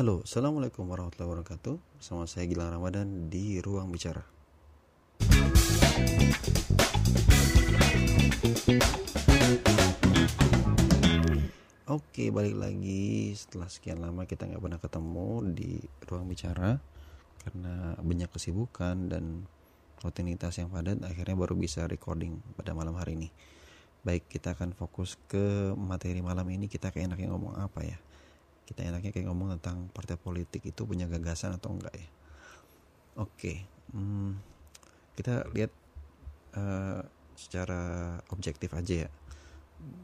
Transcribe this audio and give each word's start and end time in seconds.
Halo, 0.00 0.24
Assalamualaikum 0.24 0.88
warahmatullahi 0.88 1.28
wabarakatuh. 1.28 1.76
Bersama 2.00 2.24
saya 2.24 2.48
Gilang 2.48 2.72
Ramadan 2.72 3.28
di 3.28 3.60
Ruang 3.60 3.92
Bicara. 3.92 4.24
Oke, 11.84 12.32
balik 12.32 12.56
lagi. 12.56 13.36
Setelah 13.36 13.68
sekian 13.68 14.00
lama 14.00 14.24
kita 14.24 14.48
nggak 14.48 14.64
pernah 14.64 14.80
ketemu 14.80 15.28
di 15.52 15.84
Ruang 16.08 16.32
Bicara 16.32 16.80
Karena 17.44 17.92
banyak 18.00 18.32
kesibukan 18.32 19.12
dan 19.12 19.44
rutinitas 20.00 20.56
yang 20.64 20.72
padat 20.72 20.96
Akhirnya 21.04 21.36
baru 21.36 21.52
bisa 21.60 21.84
recording 21.84 22.40
pada 22.56 22.72
malam 22.72 22.96
hari 22.96 23.20
ini. 23.20 23.28
Baik, 24.00 24.32
kita 24.32 24.56
akan 24.56 24.72
fokus 24.72 25.20
ke 25.28 25.76
materi 25.76 26.24
malam 26.24 26.48
ini. 26.48 26.72
Kita 26.72 26.88
kayak 26.88 27.12
enaknya 27.12 27.36
ngomong 27.36 27.60
apa 27.60 27.84
ya 27.84 28.00
kita 28.70 28.86
enaknya 28.86 29.10
kayak 29.10 29.26
ngomong 29.26 29.58
tentang 29.58 29.90
partai 29.90 30.14
politik 30.14 30.62
itu 30.62 30.86
punya 30.86 31.10
gagasan 31.10 31.58
atau 31.58 31.74
enggak 31.74 31.94
ya? 31.94 32.08
Oke 33.18 33.66
hmm, 33.92 34.38
kita 35.18 35.50
lihat 35.52 35.72
uh, 36.54 37.02
secara 37.34 38.16
objektif 38.30 38.70
aja 38.74 39.06
ya. 39.06 39.10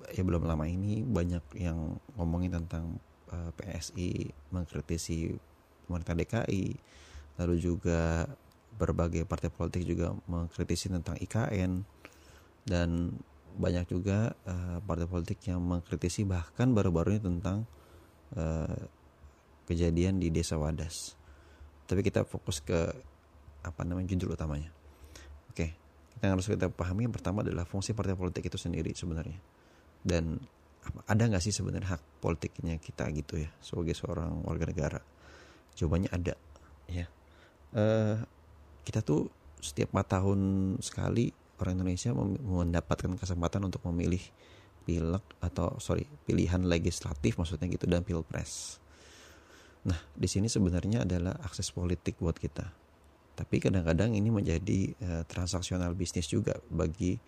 Ya 0.09 0.23
belum 0.25 0.49
lama 0.49 0.65
ini 0.65 1.05
banyak 1.05 1.61
yang 1.61 2.01
ngomongin 2.17 2.49
tentang 2.49 2.97
uh, 3.29 3.53
eh, 3.53 3.77
PSI 3.77 4.33
mengkritisi 4.49 5.37
pemerintah 5.85 6.17
DKI 6.17 6.65
lalu 7.37 7.55
juga 7.61 8.25
berbagai 8.81 9.29
partai 9.29 9.53
politik 9.53 9.85
juga 9.85 10.17
mengkritisi 10.25 10.89
tentang 10.89 11.21
IKN 11.21 11.85
dan 12.65 13.13
banyak 13.57 13.89
juga 13.89 14.37
uh, 14.49 14.81
partai 14.85 15.09
politik 15.09 15.41
yang 15.49 15.61
mengkritisi 15.61 16.25
bahkan 16.25 16.73
baru-baru 16.73 17.17
ini 17.17 17.23
tentang 17.25 17.69
uh, 18.35 18.81
kejadian 19.71 20.19
di 20.19 20.35
desa 20.35 20.59
Wadas. 20.59 21.15
Tapi 21.87 22.03
kita 22.03 22.27
fokus 22.27 22.59
ke 22.63 22.91
apa 23.63 23.83
namanya 23.83 24.11
judul 24.15 24.35
utamanya. 24.35 24.71
Oke, 25.51 25.75
kita 26.17 26.25
harus 26.31 26.47
kita 26.47 26.67
pahami 26.71 27.07
yang 27.07 27.15
pertama 27.15 27.47
adalah 27.47 27.63
fungsi 27.67 27.95
partai 27.95 28.19
politik 28.19 28.47
itu 28.47 28.59
sendiri 28.59 28.91
sebenarnya. 28.95 29.39
Dan 30.03 30.39
ada 31.07 31.23
nggak 31.27 31.43
sih 31.43 31.55
sebenarnya 31.55 31.99
hak 31.99 32.23
politiknya 32.23 32.79
kita 32.79 33.11
gitu 33.11 33.43
ya 33.43 33.51
sebagai 33.59 33.95
seorang 33.95 34.43
warga 34.47 34.67
negara? 34.71 35.01
Jawabannya 35.77 36.11
ada, 36.15 36.35
ya. 36.89 37.07
Uh, 37.75 38.23
kita 38.87 39.03
tuh 39.03 39.29
setiap 39.59 39.91
4 39.93 40.15
tahun 40.15 40.41
sekali 40.79 41.35
orang 41.59 41.83
Indonesia 41.83 42.15
mendapatkan 42.15 43.19
kesempatan 43.19 43.67
untuk 43.67 43.83
memilih 43.91 44.23
pilek 44.87 45.43
atau 45.43 45.75
sorry 45.83 46.07
pilihan 46.07 46.63
legislatif 46.63 47.35
maksudnya 47.35 47.67
gitu 47.67 47.91
dan 47.91 48.07
pilpres. 48.07 48.79
Nah 49.83 49.99
di 50.15 50.31
sini 50.31 50.47
sebenarnya 50.47 51.03
adalah 51.03 51.35
akses 51.43 51.75
politik 51.75 52.23
buat 52.23 52.39
kita. 52.39 52.63
Tapi 53.37 53.61
kadang-kadang 53.61 54.15
ini 54.15 54.31
menjadi 54.31 54.95
uh, 55.03 55.23
transaksional 55.27 55.93
bisnis 55.93 56.31
juga 56.31 56.57
bagi 56.71 57.19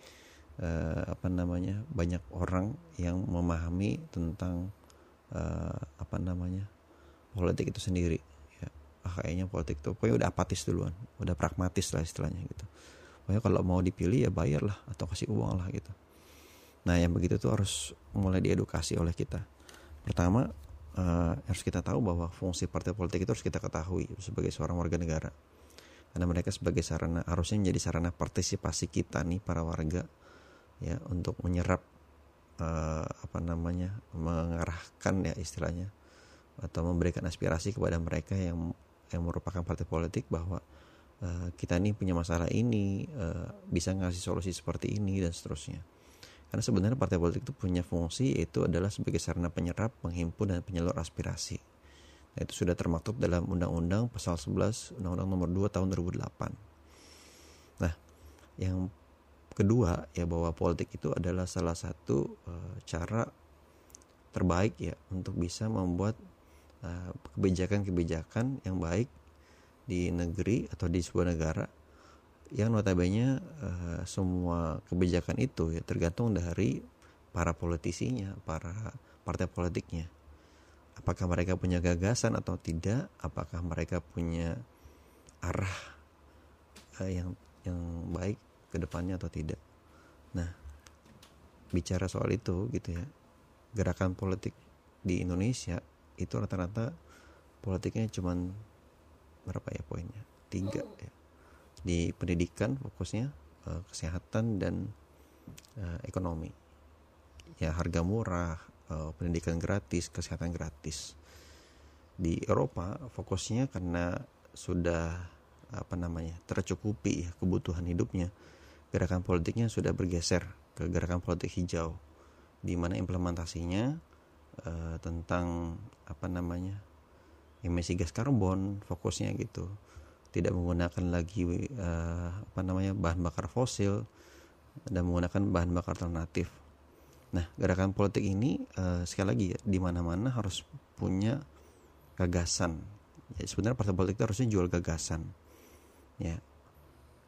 uh, 0.63 1.11
apa 1.11 1.27
namanya 1.27 1.83
banyak 1.91 2.23
orang 2.31 2.73
yang 2.97 3.19
memahami 3.27 3.99
tentang 4.09 4.71
uh, 5.35 5.79
apa 5.99 6.17
namanya 6.17 6.63
politik 7.35 7.75
itu 7.75 7.83
sendiri. 7.83 8.17
Ya, 8.57 8.71
ah, 9.05 9.21
kayaknya 9.21 9.45
politik 9.45 9.83
itu 9.83 9.93
pokoknya 9.93 10.25
udah 10.25 10.27
apatis 10.33 10.65
duluan, 10.65 10.95
udah 11.21 11.37
pragmatis 11.37 11.93
lah 11.93 12.01
istilahnya 12.01 12.41
gitu. 12.41 12.65
Pokoknya 13.21 13.41
kalau 13.45 13.61
mau 13.61 13.77
dipilih 13.83 14.25
ya 14.25 14.31
bayar 14.33 14.65
lah 14.65 14.79
atau 14.89 15.05
kasih 15.05 15.29
uang 15.29 15.61
lah 15.61 15.69
gitu 15.69 15.93
Nah, 16.87 16.95
yang 16.95 17.11
begitu 17.11 17.35
tuh 17.35 17.51
harus 17.51 17.91
mulai 18.15 18.39
diedukasi 18.39 18.95
oleh 18.95 19.11
kita. 19.11 19.43
Pertama, 20.05 20.47
uh, 20.95 21.33
harus 21.35 21.63
kita 21.63 21.83
tahu 21.83 21.99
bahwa 21.99 22.31
fungsi 22.31 22.65
partai 22.65 22.95
politik 22.95 23.27
itu 23.27 23.31
harus 23.35 23.43
kita 23.43 23.59
ketahui 23.59 24.07
sebagai 24.19 24.51
seorang 24.51 24.79
warga 24.79 24.95
negara. 24.95 25.31
Karena 26.09 26.25
mereka 26.25 26.49
sebagai 26.49 26.81
sarana 26.81 27.21
harusnya 27.27 27.61
menjadi 27.61 27.79
sarana 27.91 28.09
partisipasi 28.09 28.89
kita 28.89 29.21
nih 29.21 29.37
para 29.43 29.61
warga 29.61 30.09
ya 30.81 30.97
untuk 31.11 31.37
menyerap 31.45 31.83
uh, 32.63 33.05
apa 33.05 33.39
namanya 33.43 33.93
mengarahkan 34.15 35.15
ya 35.27 35.35
istilahnya 35.37 35.91
atau 36.59 36.81
memberikan 36.87 37.23
aspirasi 37.23 37.71
kepada 37.75 38.01
mereka 38.01 38.35
yang 38.35 38.73
yang 39.09 39.21
merupakan 39.21 39.61
partai 39.61 39.85
politik 39.85 40.25
bahwa 40.27 40.59
uh, 41.21 41.47
kita 41.53 41.77
ini 41.77 41.93
punya 41.93 42.17
masalah 42.17 42.49
ini 42.49 43.05
uh, 43.13 43.53
bisa 43.69 43.93
ngasih 43.93 44.21
solusi 44.21 44.51
seperti 44.51 44.97
ini 44.97 45.21
dan 45.21 45.29
seterusnya. 45.29 45.81
Karena 46.49 46.63
sebenarnya 46.65 46.97
partai 46.97 47.21
politik 47.21 47.45
itu 47.45 47.53
punya 47.53 47.85
fungsi 47.85 48.33
yaitu 48.33 48.65
adalah 48.65 48.89
sebagai 48.89 49.21
sarana 49.21 49.53
penyerap, 49.53 49.93
penghimpun 50.01 50.49
dan 50.49 50.65
penyalur 50.65 50.97
aspirasi. 50.97 51.61
Nah, 52.33 52.41
itu 52.45 52.65
sudah 52.65 52.73
termaktub 52.73 53.17
dalam 53.21 53.45
Undang-Undang 53.45 54.09
Pasal 54.09 54.37
11 54.37 54.97
Undang-Undang 54.97 55.29
Nomor 55.29 55.49
2 55.69 55.75
Tahun 55.75 55.87
2008. 55.93 57.85
Nah, 57.85 57.93
yang 58.57 58.89
kedua 59.53 60.09
ya 60.17 60.25
bahwa 60.25 60.49
politik 60.53 60.89
itu 60.93 61.13
adalah 61.13 61.45
salah 61.45 61.77
satu 61.77 62.33
uh, 62.47 62.75
cara 62.85 63.29
terbaik 64.29 64.77
ya 64.77 64.93
untuk 65.09 65.33
bisa 65.41 65.65
membuat 65.65 66.13
eh, 66.85 67.11
kebijakan-kebijakan 67.33 68.61
yang 68.61 68.77
baik 68.77 69.09
di 69.89 70.13
negeri 70.13 70.69
atau 70.69 70.85
di 70.85 71.01
sebuah 71.01 71.33
negara 71.33 71.65
yang 72.49 72.73
notabene 72.73 73.37
uh, 73.61 74.01
semua 74.09 74.81
kebijakan 74.89 75.37
itu 75.37 75.69
ya 75.69 75.85
tergantung 75.85 76.33
dari 76.33 76.81
para 77.29 77.53
politisinya, 77.53 78.33
para 78.41 78.73
partai 79.21 79.45
politiknya. 79.45 80.09
Apakah 80.97 81.29
mereka 81.29 81.53
punya 81.55 81.77
gagasan 81.77 82.33
atau 82.33 82.57
tidak? 82.57 83.07
Apakah 83.21 83.61
mereka 83.61 84.01
punya 84.01 84.57
arah 85.45 85.77
uh, 86.97 87.09
yang 87.09 87.37
yang 87.63 87.77
baik 88.09 88.41
ke 88.73 88.77
depannya 88.81 89.21
atau 89.21 89.29
tidak? 89.29 89.61
Nah, 90.33 90.49
bicara 91.69 92.09
soal 92.09 92.33
itu 92.33 92.65
gitu 92.73 92.97
ya. 92.97 93.05
Gerakan 93.77 94.17
politik 94.17 94.57
di 95.05 95.21
Indonesia 95.21 95.77
itu 96.17 96.33
rata-rata 96.33 96.89
politiknya 97.61 98.09
cuman 98.09 98.49
berapa 99.45 99.69
ya 99.69 99.85
poinnya? 99.85 100.25
Tiga 100.49 100.81
ya 100.81 101.18
di 101.83 102.11
pendidikan 102.15 102.75
fokusnya 102.75 103.31
uh, 103.67 103.81
kesehatan 103.87 104.59
dan 104.59 104.89
uh, 105.79 105.99
ekonomi. 106.05 106.51
Ya 107.59 107.75
harga 107.75 108.03
murah 108.05 108.59
uh, 108.91 109.11
pendidikan 109.15 109.59
gratis 109.59 110.07
kesehatan 110.11 110.51
gratis. 110.51 111.15
Di 112.19 112.39
Eropa 112.47 112.99
fokusnya 113.15 113.71
karena 113.71 114.19
sudah 114.51 115.15
apa 115.69 115.93
namanya 115.93 116.33
tercukupi 116.49 117.29
ya 117.29 117.31
kebutuhan 117.37 117.85
hidupnya 117.85 118.33
gerakan 118.89 119.21
politiknya 119.21 119.69
sudah 119.69 119.93
bergeser 119.93 120.49
ke 120.73 120.89
gerakan 120.89 121.21
politik 121.21 121.53
hijau 121.53 121.93
di 122.59 122.73
mana 122.73 122.97
implementasinya 122.97 123.93
uh, 124.65 124.97
tentang 124.99 125.77
apa 126.09 126.25
namanya 126.25 126.81
emisi 127.61 127.93
gas 127.93 128.09
karbon 128.09 128.81
fokusnya 128.89 129.29
gitu 129.37 129.69
tidak 130.29 130.53
menggunakan 130.53 131.05
lagi 131.09 131.41
uh, 131.73 132.29
apa 132.45 132.59
namanya 132.61 132.93
bahan 132.93 133.19
bakar 133.21 133.49
fosil 133.49 134.05
dan 134.85 135.05
menggunakan 135.09 135.41
bahan 135.49 135.69
bakar 135.73 135.97
alternatif. 135.97 136.53
Nah, 137.29 137.45
gerakan 137.57 137.93
politik 137.93 138.25
ini 138.25 138.57
uh, 138.77 139.05
sekali 139.05 139.27
lagi 139.33 139.45
ya 139.53 139.59
di 139.61 139.77
mana-mana 139.77 140.33
harus 140.33 140.65
punya 140.97 141.41
gagasan. 142.17 142.81
Ya, 143.37 143.45
sebenarnya 143.45 143.77
partai 143.77 143.93
politik 143.93 144.17
itu 144.17 144.25
harusnya 144.25 144.47
jual 144.49 144.65
gagasan. 144.69 145.29
Ya. 146.17 146.41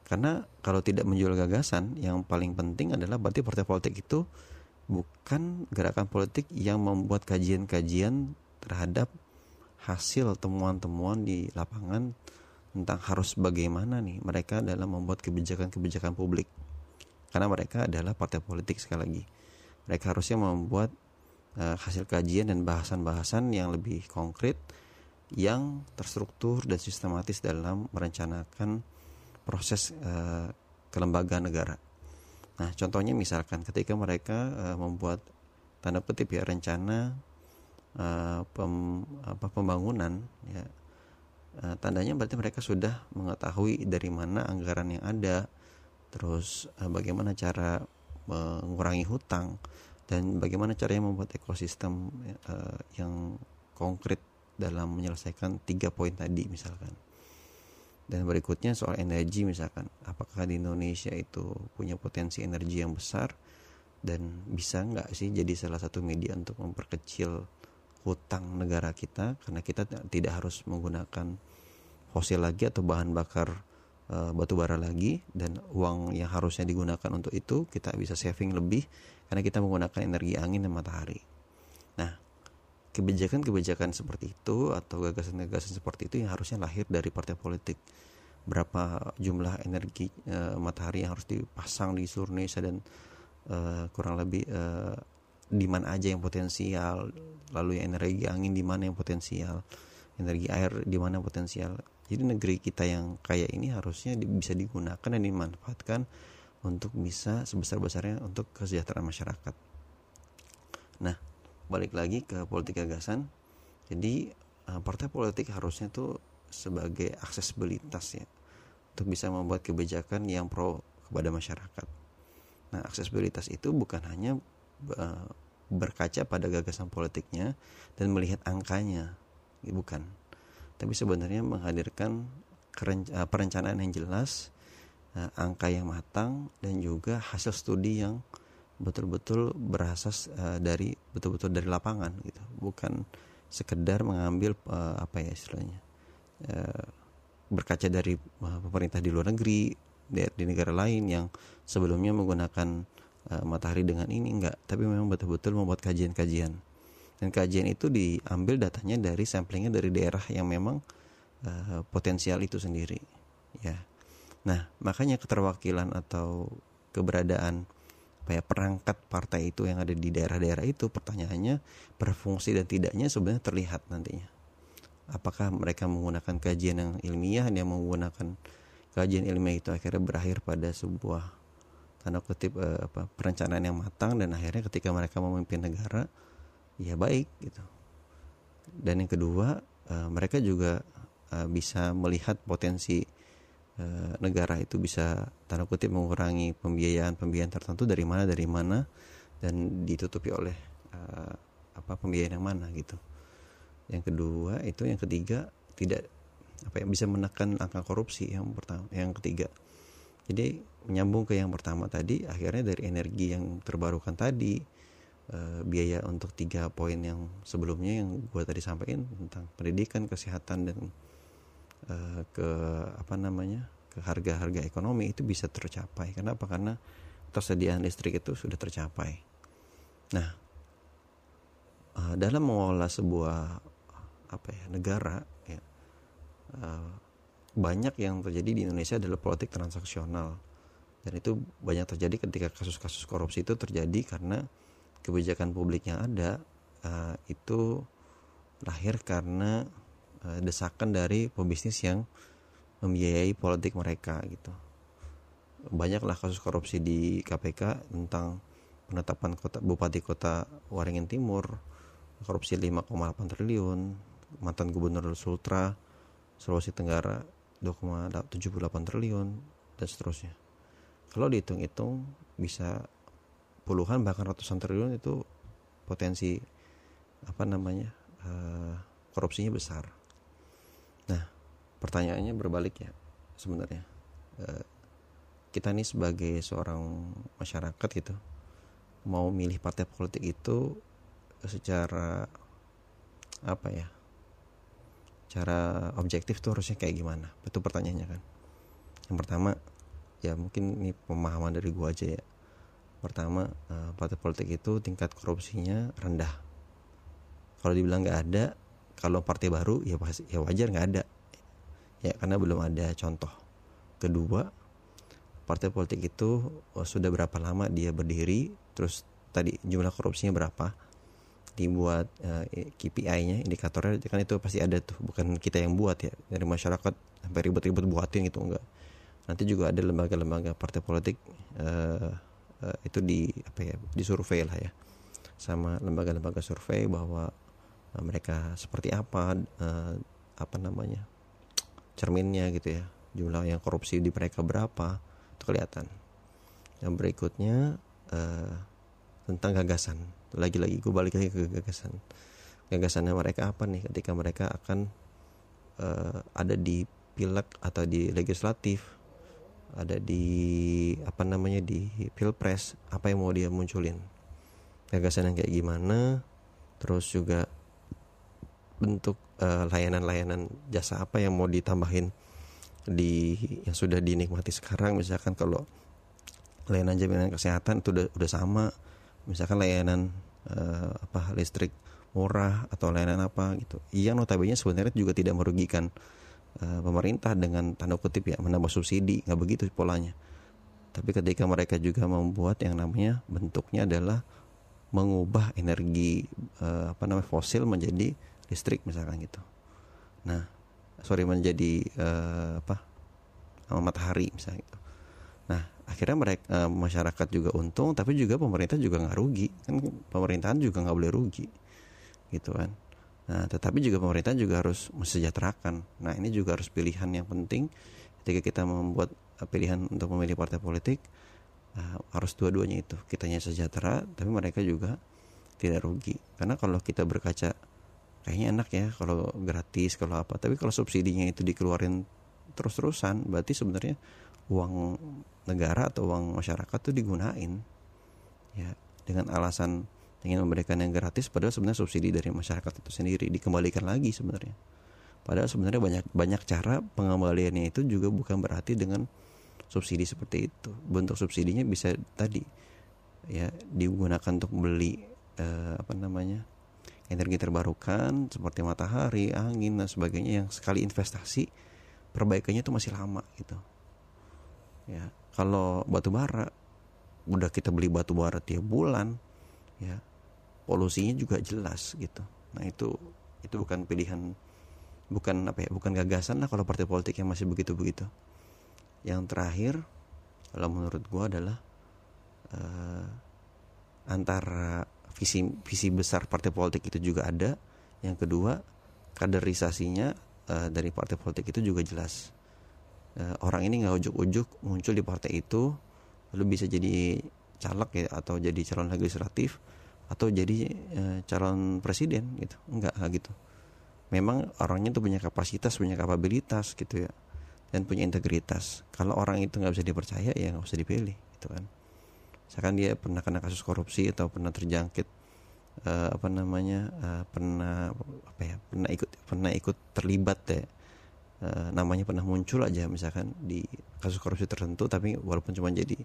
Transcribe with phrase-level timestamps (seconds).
[0.02, 4.26] Karena kalau tidak menjual gagasan, yang paling penting adalah berarti partai politik itu
[4.90, 9.08] bukan gerakan politik yang membuat kajian-kajian terhadap
[9.86, 12.14] hasil temuan-temuan di lapangan
[12.72, 16.48] tentang harus bagaimana nih mereka dalam membuat kebijakan-kebijakan publik
[17.32, 19.22] karena mereka adalah partai politik sekali lagi
[19.86, 20.90] mereka harusnya membuat
[21.60, 24.56] uh, hasil kajian dan bahasan-bahasan yang lebih konkret
[25.32, 28.84] yang terstruktur dan sistematis dalam merencanakan
[29.48, 30.52] proses uh,
[30.92, 31.76] kelembagaan negara.
[32.60, 35.24] Nah, contohnya misalkan ketika mereka uh, membuat
[35.80, 37.16] tanda kutip ya rencana
[37.96, 40.20] uh, pem, apa, pembangunan
[40.52, 40.62] ya
[41.60, 45.50] uh, tandanya berarti mereka sudah mengetahui dari mana anggaran yang ada.
[46.08, 47.84] Terus uh, bagaimana cara
[48.22, 49.58] mengurangi hutang
[50.06, 52.08] dan bagaimana caranya membuat ekosistem
[52.46, 53.36] uh, yang
[53.74, 54.22] konkret
[54.54, 56.92] dalam menyelesaikan tiga poin tadi misalkan.
[58.06, 59.88] Dan berikutnya soal energi misalkan.
[60.04, 63.32] Apakah di Indonesia itu punya potensi energi yang besar
[64.02, 67.46] dan bisa nggak sih jadi salah satu media untuk memperkecil
[68.02, 71.38] hutang negara kita karena kita tidak harus menggunakan
[72.10, 73.62] fosil lagi atau bahan bakar
[74.10, 78.84] e, batu bara lagi dan uang yang harusnya digunakan untuk itu kita bisa saving lebih
[79.30, 81.16] karena kita menggunakan energi angin dan matahari.
[81.96, 82.12] Nah,
[82.92, 87.80] kebijakan-kebijakan seperti itu atau gagasan-gagasan seperti itu yang harusnya lahir dari partai politik.
[88.42, 92.76] Berapa jumlah energi e, matahari yang harus dipasang di seluruh Indonesia dan
[93.46, 93.56] e,
[93.94, 94.62] kurang lebih e,
[95.52, 97.12] di mana aja yang potensial.
[97.52, 99.60] Lalu yang energi angin di mana yang potensial.
[100.16, 101.76] Energi air di mana potensial.
[102.08, 106.08] Jadi negeri kita yang kaya ini harusnya bisa digunakan dan dimanfaatkan
[106.64, 109.54] untuk bisa sebesar-besarnya untuk kesejahteraan masyarakat.
[111.04, 111.16] Nah
[111.68, 113.28] balik lagi ke politik gagasan.
[113.92, 114.32] Jadi
[114.68, 116.16] eh, partai politik harusnya tuh
[116.52, 118.26] sebagai aksesibilitas ya
[118.92, 121.86] untuk bisa membuat kebijakan yang pro kepada masyarakat.
[122.76, 124.36] Nah aksesibilitas itu bukan hanya
[124.96, 125.28] uh,
[125.72, 127.56] berkaca pada gagasan politiknya
[127.96, 129.16] dan melihat angkanya.
[129.64, 130.04] Bukan.
[130.76, 132.28] Tapi sebenarnya menghadirkan
[132.84, 134.52] eh, perencanaan yang jelas
[135.16, 138.20] eh, angka yang matang dan juga hasil studi yang
[138.76, 142.42] betul-betul berasas eh, dari betul-betul dari lapangan gitu.
[142.60, 143.08] Bukan
[143.52, 144.56] sekedar mengambil
[144.96, 145.76] apa ya istilahnya
[147.52, 149.68] berkaca dari pemerintah di luar negeri
[150.08, 151.28] di negara lain yang
[151.68, 152.88] sebelumnya menggunakan
[153.30, 154.56] uh, matahari dengan ini enggak.
[154.66, 156.56] Tapi memang betul-betul membuat kajian-kajian.
[157.22, 160.82] Dan kajian itu diambil datanya dari samplingnya dari daerah yang memang
[161.46, 162.98] uh, potensial itu sendiri
[163.62, 163.78] ya.
[164.42, 166.50] Nah makanya keterwakilan atau
[166.90, 167.68] keberadaan
[168.30, 171.60] ya perangkat partai itu yang ada di daerah-daerah itu pertanyaannya
[172.00, 174.24] berfungsi dan tidaknya sebenarnya terlihat nantinya.
[175.12, 178.38] Apakah mereka menggunakan kajian yang ilmiah yang menggunakan
[178.96, 181.41] kajian ilmiah itu akhirnya berakhir pada sebuah
[182.02, 186.10] tanda kutip uh, apa perencanaan yang matang dan akhirnya ketika mereka memimpin negara
[186.82, 187.62] ya baik gitu.
[188.74, 190.82] Dan yang kedua uh, mereka juga
[191.30, 193.02] uh, bisa melihat potensi
[194.20, 198.84] negara itu bisa tanda kutip mengurangi pembiayaan pembiayaan tertentu dari mana dari mana
[199.40, 200.52] dan ditutupi oleh
[201.72, 203.00] apa pembiayaan yang mana gitu.
[203.88, 206.04] Yang kedua itu yang ketiga tidak
[206.68, 209.48] apa yang bisa menekan angka korupsi yang pertama yang ketiga.
[210.28, 214.60] Jadi menyambung ke yang pertama tadi, akhirnya dari energi yang terbarukan tadi,
[215.30, 220.78] e, biaya untuk tiga poin yang sebelumnya yang gue tadi sampaikan tentang pendidikan, kesehatan dan
[221.86, 221.96] e,
[222.34, 222.48] ke
[222.98, 226.16] apa namanya ke harga-harga ekonomi itu bisa tercapai.
[226.16, 226.48] Kenapa?
[226.48, 226.74] Karena
[227.30, 229.20] tersediaan listrik itu sudah tercapai.
[230.16, 230.28] Nah,
[231.96, 233.38] e, dalam mengolah sebuah
[234.32, 235.60] apa ya negara ya,
[237.52, 240.40] banyak yang terjadi di Indonesia adalah politik transaksional
[241.02, 244.46] dan itu banyak terjadi ketika kasus-kasus korupsi itu terjadi karena
[245.02, 246.38] kebijakan publik yang ada
[246.86, 247.82] uh, itu
[248.62, 249.66] lahir karena
[250.22, 252.06] uh, desakan dari pebisnis yang
[252.82, 254.54] membiayai politik mereka gitu
[255.70, 258.42] banyaklah kasus korupsi di KPK tentang
[258.90, 261.58] penetapan kota bupati kota Waringin Timur
[262.26, 262.90] korupsi 5,8
[263.30, 263.80] triliun
[264.42, 265.74] mantan gubernur Sultra
[266.38, 267.22] Sulawesi Tenggara
[267.62, 268.26] 2,78
[268.82, 269.28] triliun
[269.78, 270.34] dan seterusnya.
[271.12, 272.08] Kalau dihitung-hitung
[272.40, 272.88] bisa
[273.68, 275.20] puluhan bahkan ratusan triliun itu
[275.84, 276.40] potensi
[277.28, 277.92] apa namanya
[278.24, 278.74] uh,
[279.12, 279.86] korupsinya besar.
[281.12, 281.22] Nah
[281.84, 282.90] pertanyaannya berbalik ya
[283.36, 283.84] sebenarnya.
[284.40, 284.64] Uh,
[285.52, 286.80] kita ini sebagai seorang
[287.36, 288.16] masyarakat gitu
[289.04, 290.72] mau milih partai politik itu
[291.44, 292.24] secara
[293.44, 293.84] apa ya
[295.28, 297.28] cara objektif tuh harusnya kayak gimana?
[297.44, 298.20] Itu pertanyaannya kan.
[299.12, 299.50] Yang pertama
[300.22, 302.22] ya mungkin ini pemahaman dari gua aja ya.
[303.02, 306.30] Pertama uh, partai politik itu tingkat korupsinya rendah.
[307.58, 308.54] Kalau dibilang nggak ada
[308.94, 311.02] kalau partai baru ya pasti ya wajar nggak ada.
[312.06, 313.30] Ya karena belum ada contoh.
[313.98, 314.62] Kedua
[315.46, 319.02] partai politik itu oh, sudah berapa lama dia berdiri terus
[319.34, 320.72] tadi jumlah korupsinya berapa
[321.52, 326.12] dibuat uh, eh, KPI-nya indikatornya kan itu pasti ada tuh bukan kita yang buat ya
[326.32, 328.64] dari masyarakat sampai ribet-ribet buatin gitu enggak
[329.26, 331.16] nanti juga ada lembaga-lembaga partai politik
[331.58, 332.10] uh,
[332.62, 334.70] uh, itu di apa ya disurvei lah ya.
[335.38, 337.30] Sama lembaga-lembaga survei bahwa
[337.94, 339.94] uh, mereka seperti apa uh,
[340.38, 341.06] apa namanya
[341.94, 342.84] cerminnya gitu ya.
[343.12, 344.98] Jumlah yang korupsi di mereka berapa
[345.36, 345.86] itu kelihatan.
[346.80, 347.76] Yang berikutnya
[348.10, 348.54] uh,
[349.28, 349.98] tentang gagasan.
[350.32, 351.92] Lagi-lagi gue balik lagi ke gagasan.
[352.72, 354.88] Gagasannya mereka apa nih ketika mereka akan
[355.76, 359.01] uh, ada di pileg atau di legislatif
[359.72, 363.96] ada di apa namanya di pilpres apa yang mau dia munculin?
[364.92, 366.20] Gagasan yang kayak gimana?
[366.76, 367.48] Terus juga
[368.82, 372.14] bentuk layanan layanan-layanan jasa apa yang mau ditambahin
[372.86, 374.94] di yang sudah dinikmati sekarang?
[374.98, 375.64] Misalkan kalau
[376.70, 378.64] layanan jaminan kesehatan itu udah udah sama.
[379.24, 380.10] Misalkan layanan
[380.50, 381.70] uh, apa listrik
[382.12, 383.80] murah atau layanan apa gitu.
[383.94, 385.88] Yang notabene sebenarnya juga tidak merugikan
[386.60, 390.12] uh, pemerintah dengan tanda kutip ya menambah subsidi nggak begitu polanya.
[390.92, 394.20] Tapi ketika mereka juga membuat yang namanya bentuknya adalah
[394.92, 396.28] mengubah energi
[396.60, 398.12] uh, apa namanya fosil menjadi
[398.52, 399.40] listrik misalkan gitu.
[400.28, 400.44] Nah
[401.00, 402.84] sorry menjadi uh, apa
[403.72, 404.78] matahari misalnya gitu.
[405.48, 409.48] Nah akhirnya mereka uh, masyarakat juga untung tapi juga pemerintah juga nggak rugi.
[409.64, 409.80] Kan
[410.12, 411.48] pemerintahan juga nggak boleh rugi
[412.32, 412.72] gitu kan
[413.22, 415.86] nah tetapi juga pemerintah juga harus mesejahterakan.
[416.02, 417.70] Nah ini juga harus pilihan yang penting.
[418.22, 419.14] Ketika kita membuat
[419.50, 420.98] pilihan untuk memilih partai politik
[421.78, 422.96] uh, harus dua-duanya itu.
[423.06, 424.98] Kitanya sejahtera tapi mereka juga
[425.58, 426.18] tidak rugi.
[426.38, 427.54] Karena kalau kita berkaca
[428.22, 430.38] kayaknya enak ya kalau gratis kalau apa.
[430.38, 432.02] Tapi kalau subsidinya itu dikeluarin
[432.52, 433.96] terus-terusan berarti sebenarnya
[434.52, 434.98] uang
[435.48, 437.62] negara atau uang masyarakat tuh digunain
[438.52, 438.70] ya
[439.08, 439.88] dengan alasan
[440.22, 444.54] ingin memberikan yang gratis padahal sebenarnya subsidi dari masyarakat itu sendiri dikembalikan lagi sebenarnya.
[445.22, 449.06] Padahal sebenarnya banyak banyak cara pengembaliannya itu juga bukan berarti dengan
[449.70, 450.70] subsidi seperti itu.
[450.86, 452.42] Bentuk subsidinya bisa tadi
[453.30, 454.98] ya digunakan untuk beli
[455.38, 456.42] eh, apa namanya
[457.06, 461.46] energi terbarukan seperti matahari angin dan sebagainya yang sekali investasi
[462.10, 463.58] perbaikannya itu masih lama gitu.
[464.90, 466.50] Ya kalau batu bara
[467.26, 469.14] udah kita beli batu bara tiap bulan
[469.78, 470.02] ya
[470.72, 472.24] polusinya juga jelas gitu.
[472.56, 472.96] Nah itu
[473.44, 474.32] itu bukan pilihan
[475.12, 478.08] bukan apa ya bukan gagasan lah kalau partai politik yang masih begitu begitu
[479.02, 479.82] yang terakhir
[480.54, 481.58] kalau menurut gue adalah
[482.54, 483.06] uh,
[484.06, 484.86] antara
[485.16, 487.58] visi visi besar partai politik itu juga ada.
[488.02, 488.58] Yang kedua
[489.16, 490.14] kaderisasinya
[490.50, 492.30] uh, dari partai politik itu juga jelas.
[493.16, 495.72] Uh, orang ini nggak ujuk-ujuk muncul di partai itu
[496.32, 497.20] lalu bisa jadi
[497.60, 499.60] caleg ya atau jadi calon legislatif
[500.12, 502.56] atau jadi uh, calon presiden gitu.
[502.68, 503.32] Enggak gitu.
[504.12, 507.12] Memang orangnya tuh punya kapasitas punya kapabilitas gitu ya
[507.72, 508.84] dan punya integritas.
[508.92, 511.64] Kalau orang itu nggak bisa dipercaya ya nggak usah dipilih gitu kan.
[512.44, 515.08] Misalkan dia pernah kena kasus korupsi atau pernah terjangkit
[515.88, 517.90] uh, apa namanya uh, pernah
[518.28, 520.62] apa ya pernah ikut pernah ikut terlibat ya
[521.46, 523.64] uh, namanya pernah muncul aja misalkan di
[523.98, 525.96] kasus korupsi tertentu tapi walaupun cuma jadi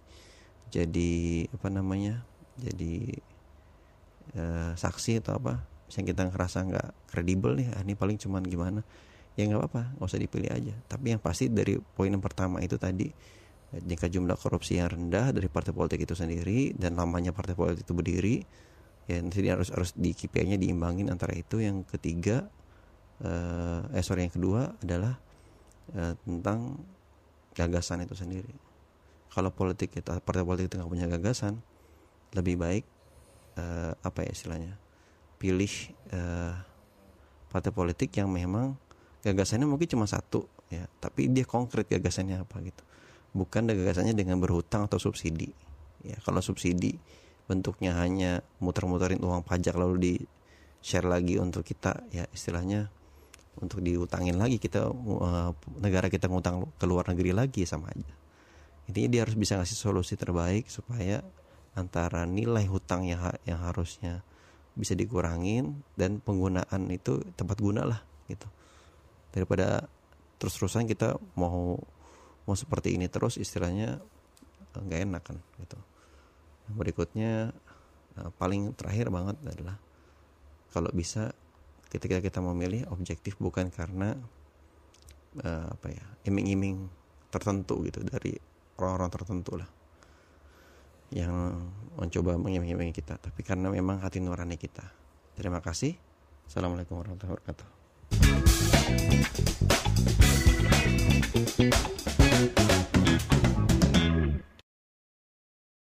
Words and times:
jadi 0.71 1.11
apa 1.51 1.67
namanya 1.71 2.23
jadi 2.59 3.19
uh, 4.35 4.73
saksi 4.75 5.23
atau 5.23 5.39
apa 5.39 5.63
misalnya 5.87 6.07
kita 6.11 6.21
ngerasa 6.27 6.57
nggak 6.67 6.87
kredibel 7.07 7.55
nih 7.55 7.71
ah, 7.71 7.81
ini 7.81 7.95
paling 7.95 8.19
cuman 8.19 8.43
gimana 8.43 8.83
ya 9.39 9.47
nggak 9.47 9.59
apa-apa 9.63 9.81
nggak 9.95 10.07
usah 10.09 10.19
dipilih 10.19 10.51
aja. 10.51 10.73
Tapi 10.89 11.15
yang 11.15 11.21
pasti 11.21 11.47
dari 11.47 11.77
poin 11.79 12.09
yang 12.11 12.23
pertama 12.23 12.59
itu 12.59 12.75
tadi 12.75 13.07
jika 13.67 14.07
jumlah 14.07 14.39
korupsi 14.39 14.79
yang 14.79 14.87
rendah 14.87 15.35
dari 15.35 15.51
partai 15.51 15.75
politik 15.75 16.07
itu 16.07 16.15
sendiri 16.15 16.71
dan 16.73 16.95
lamanya 16.95 17.35
partai 17.35 17.53
politik 17.53 17.83
itu 17.83 17.93
berdiri 17.93 18.35
ya 19.07 19.19
nanti 19.19 19.43
harus 19.47 19.71
harus 19.71 19.91
di 19.95 20.11
KPI-nya 20.15 20.57
diimbangin 20.57 21.13
antara 21.13 21.37
itu. 21.37 21.61
Yang 21.61 21.85
ketiga 21.93 22.49
uh, 23.21 23.85
eh 23.93 24.03
sorry 24.03 24.27
yang 24.27 24.33
kedua 24.33 24.73
adalah 24.81 25.21
uh, 25.93 26.13
tentang 26.25 26.81
gagasan 27.53 28.03
itu 28.03 28.17
sendiri. 28.17 28.51
Kalau 29.29 29.53
politik 29.53 29.93
kita 29.93 30.17
partai 30.23 30.41
politik 30.41 30.73
itu 30.73 30.75
nggak 30.81 30.91
punya 30.91 31.05
gagasan 31.05 31.61
lebih 32.33 32.57
baik 32.57 32.83
uh, 33.57 33.91
apa 33.99 34.23
ya 34.23 34.31
istilahnya 34.31 34.73
pilih 35.37 35.69
uh, 36.13 36.53
partai 37.49 37.73
politik 37.73 38.13
yang 38.17 38.29
memang 38.29 38.77
gagasannya 39.21 39.67
mungkin 39.67 39.89
cuma 39.89 40.05
satu 40.05 40.45
ya 40.71 40.85
tapi 41.01 41.29
dia 41.31 41.43
konkret 41.43 41.89
gagasannya 41.89 42.41
apa 42.41 42.61
gitu. 42.63 42.83
Bukan 43.35 43.69
gagasannya 43.69 44.17
dengan 44.17 44.39
berhutang 44.39 44.87
atau 44.87 44.97
subsidi 44.97 45.51
ya. 46.05 46.17
Kalau 46.23 46.41
subsidi 46.41 46.97
bentuknya 47.47 47.95
hanya 47.97 48.43
muter-muterin 48.59 49.23
uang 49.23 49.45
pajak 49.45 49.75
lalu 49.77 49.95
di 49.97 50.13
share 50.83 51.07
lagi 51.07 51.39
untuk 51.39 51.63
kita 51.63 52.05
ya 52.11 52.27
istilahnya 52.31 52.91
untuk 53.57 53.81
diutangin 53.81 54.37
lagi 54.37 54.61
kita 54.61 54.85
uh, 54.93 55.51
negara 55.81 56.07
kita 56.13 56.29
ngutang 56.29 56.69
ke 56.77 56.85
luar 56.85 57.09
negeri 57.09 57.33
lagi 57.33 57.65
sama 57.65 57.89
aja. 57.89 58.13
Intinya 58.87 59.09
dia 59.11 59.21
harus 59.25 59.35
bisa 59.35 59.57
ngasih 59.59 59.75
solusi 59.75 60.13
terbaik 60.15 60.69
supaya 60.69 61.25
antara 61.77 62.25
nilai 62.25 62.65
hutang 62.65 63.05
yang 63.05 63.21
yang 63.45 63.61
harusnya 63.61 64.25
bisa 64.73 64.97
dikurangin 64.97 65.85
dan 65.93 66.17
penggunaan 66.17 66.89
itu 66.89 67.21
tempat 67.37 67.57
guna 67.61 67.85
lah 67.85 68.01
gitu. 68.25 68.49
Daripada 69.29 69.85
terus-terusan 70.41 70.89
kita 70.89 71.21
mau 71.37 71.77
mau 72.49 72.55
seperti 72.57 72.97
ini 72.97 73.05
terus 73.05 73.37
istilahnya 73.37 74.01
eh, 74.73 74.81
nggak 74.81 75.01
enak 75.05 75.23
kan 75.23 75.37
gitu. 75.61 75.77
Berikutnya 76.73 77.53
eh, 78.17 78.29
paling 78.41 78.73
terakhir 78.73 79.13
banget 79.13 79.37
adalah 79.45 79.77
kalau 80.73 80.89
bisa 80.91 81.31
ketika 81.87 82.19
kita 82.19 82.43
memilih 82.43 82.83
objektif 82.91 83.39
bukan 83.39 83.71
karena 83.71 84.19
uh, 85.39 85.67
apa 85.71 85.87
ya 85.87 86.05
iming-iming 86.27 86.91
tertentu 87.31 87.79
gitu 87.87 88.03
dari 88.03 88.35
orang-orang 88.79 89.11
tertentu 89.11 89.55
lah 89.55 89.69
yang 91.11 91.59
mencoba 91.97 92.37
mengiming-imingi 92.37 92.93
kita 92.93 93.17
tapi 93.17 93.41
karena 93.41 93.71
memang 93.73 94.03
hati 94.03 94.19
nurani 94.21 94.59
kita 94.59 94.83
terima 95.33 95.63
kasih 95.63 95.95
assalamualaikum 96.45 96.99
warahmatullahi 96.99 97.35
wabarakatuh. 97.37 97.67